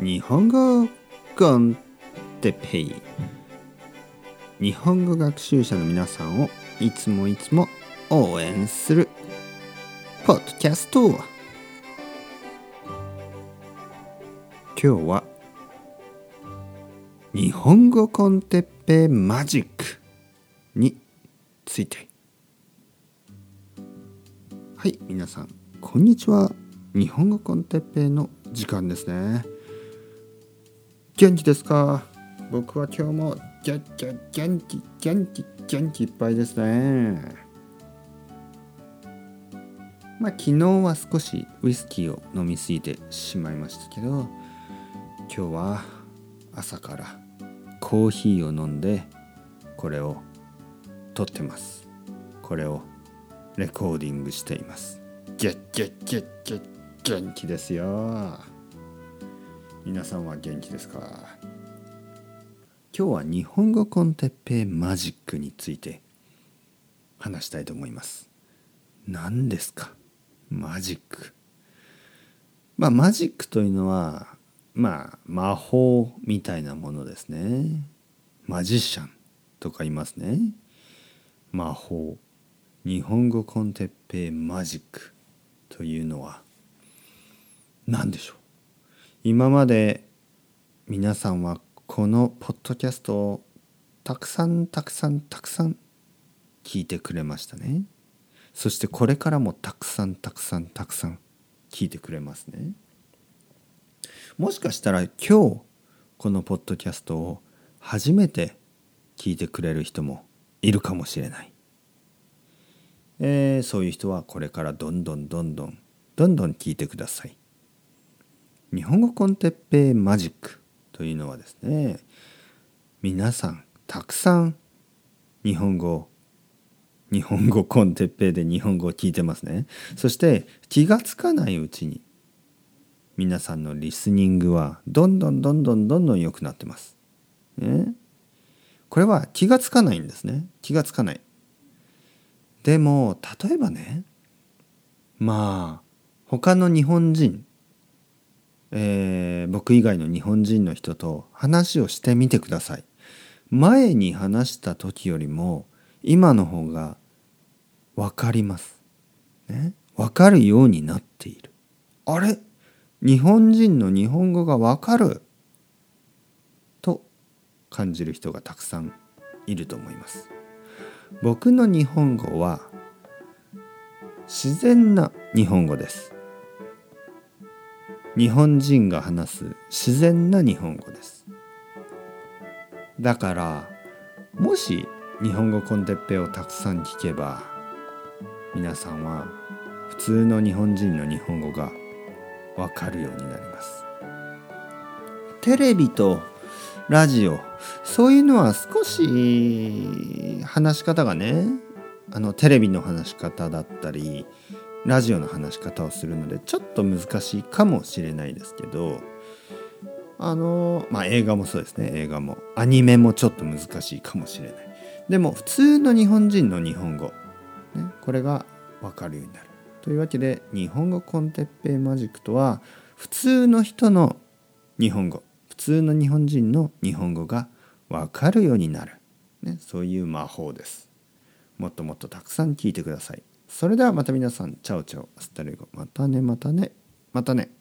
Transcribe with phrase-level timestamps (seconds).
[0.00, 0.88] 日本語
[1.36, 1.76] コン
[2.40, 2.94] テペイ。
[4.60, 7.68] 日本語学習者の皆さんをいつもいつも
[8.10, 9.08] 応援する
[10.26, 11.16] ポッドキャスト今
[14.76, 15.24] 日は
[17.32, 19.84] 日本語コンテッペイマジック
[20.74, 20.96] に
[21.64, 22.08] ついて。
[24.76, 25.48] はい皆さん
[25.80, 26.50] こんにちは。
[26.94, 29.53] 日本語コンテッペイの時間ですね。
[31.16, 32.02] 元気ですか？
[32.50, 37.22] 僕は今日も元気元気元気元気いっぱいですね。
[40.18, 44.28] まあ昨日は少しウイスキーを飲みすぎてしまいましたけど
[45.34, 45.82] 今日は
[46.52, 47.16] 朝から
[47.80, 49.04] コーヒーを飲んで
[49.76, 50.16] これを
[51.14, 51.86] 撮ってます。
[52.42, 52.82] これを
[53.56, 55.00] レコーディングしています。
[55.38, 56.62] ゲッゲッゲッゲッ
[57.04, 58.40] 元気ですよ。
[60.04, 61.00] 皆さんは元気ですか？
[62.94, 66.02] 今日は日本語コンテッペマジックについて
[67.18, 68.28] 話したいと思います。
[69.08, 69.92] 何ですか？
[70.50, 71.32] マジック。
[72.76, 74.26] まあマジックというのは
[74.74, 77.82] まあ魔法みたいなものですね。
[78.44, 79.10] マジシャン
[79.58, 80.38] とか言いますね。
[81.50, 82.18] 魔法。
[82.84, 85.14] 日本語コンテッペマジック
[85.70, 86.42] というのは
[87.86, 88.43] 何でしょう？
[89.26, 90.06] 今まで
[90.86, 93.44] 皆さんはこのポッドキャストを
[94.04, 95.78] たくさんたくさんたくさん
[96.62, 97.84] 聞いてくれましたね。
[98.52, 101.18] そしてこれからもたくさんたくさんたくさん
[101.70, 102.72] 聞いてくれますね。
[104.36, 105.62] もしかしたら今日
[106.18, 107.42] このポッドキャストを
[107.78, 108.58] 初めて
[109.16, 110.26] 聞いてくれる人も
[110.60, 111.52] いるかもしれない、
[113.20, 115.78] えー、そういう人はこれからどんどんどんどん
[116.14, 117.38] どんどん聞いてください。
[118.74, 122.00] 日本語コンテッペイマジックというのはですね
[123.02, 124.56] 皆さんたくさん
[125.44, 126.08] 日本語
[127.12, 129.66] 日本語コンテッペイで日本語を聞いてますね
[129.96, 132.00] そして気がつかないうちに
[133.16, 136.96] 皆さんのリスニングはどんどんどんどんどんどん良くなってます。
[137.58, 137.94] ね、
[138.88, 141.20] これは気がつかないんですね気がつかない。
[142.64, 144.02] でも例えばね
[145.20, 145.82] まあ
[146.26, 147.46] 他の日本人
[148.76, 152.84] えー、僕以外の日本人の人と話をしてみてください。
[153.48, 155.68] 前に話した時よりも
[156.02, 156.96] 今の方が
[157.94, 158.82] 分かります。
[159.48, 159.74] ね？
[159.96, 161.52] 分かるようになっている。
[162.04, 162.40] あれ？
[163.00, 165.22] 日本人の日本語が分かる？
[166.82, 167.06] と
[167.70, 168.92] 感じる人がたくさん
[169.46, 170.28] いると思います。
[171.22, 172.60] 僕の日本語は
[174.26, 176.13] 自然な日本語です。
[178.16, 181.26] 日本人が話す自然な日本語です。
[183.00, 183.68] だから
[184.34, 184.86] もし
[185.20, 187.42] 日本語コンテッペをたくさん聞けば
[188.54, 189.26] 皆さんは
[189.90, 191.72] 普通の日本人の日本語が
[192.56, 193.84] わかるようになります。
[195.40, 196.22] テレビと
[196.88, 197.40] ラジオ
[197.82, 201.46] そういうのは少し話し方がね
[202.12, 204.24] あのテレビの話し方だったり
[204.86, 209.00] ラジオの話し方をするのでちょっと難しいかもしれないですけど
[210.18, 211.90] あのまあ映画もそうですね。
[211.94, 212.38] 映画も。
[212.54, 214.56] アニメもちょっと難しいかもしれない。
[215.08, 217.12] でも普通の日本人の日本語、
[217.74, 218.46] ね、これが
[218.80, 219.48] 分かるようになる。
[219.82, 222.62] というわけで日本語 con テッペイマジックとは
[222.96, 224.16] 普通の人の
[224.78, 225.22] 日本語。
[225.48, 227.48] 普通の日本人の日本語が
[227.88, 228.98] 分かるようになる、
[229.42, 230.88] ね、そういう魔法です。
[231.58, 233.22] もっともっとたくさん聞いてください。
[233.54, 235.68] それではまた皆さん、 ciao ciao、 hasta luego。
[235.70, 236.72] またね、またね、
[237.12, 237.52] またね。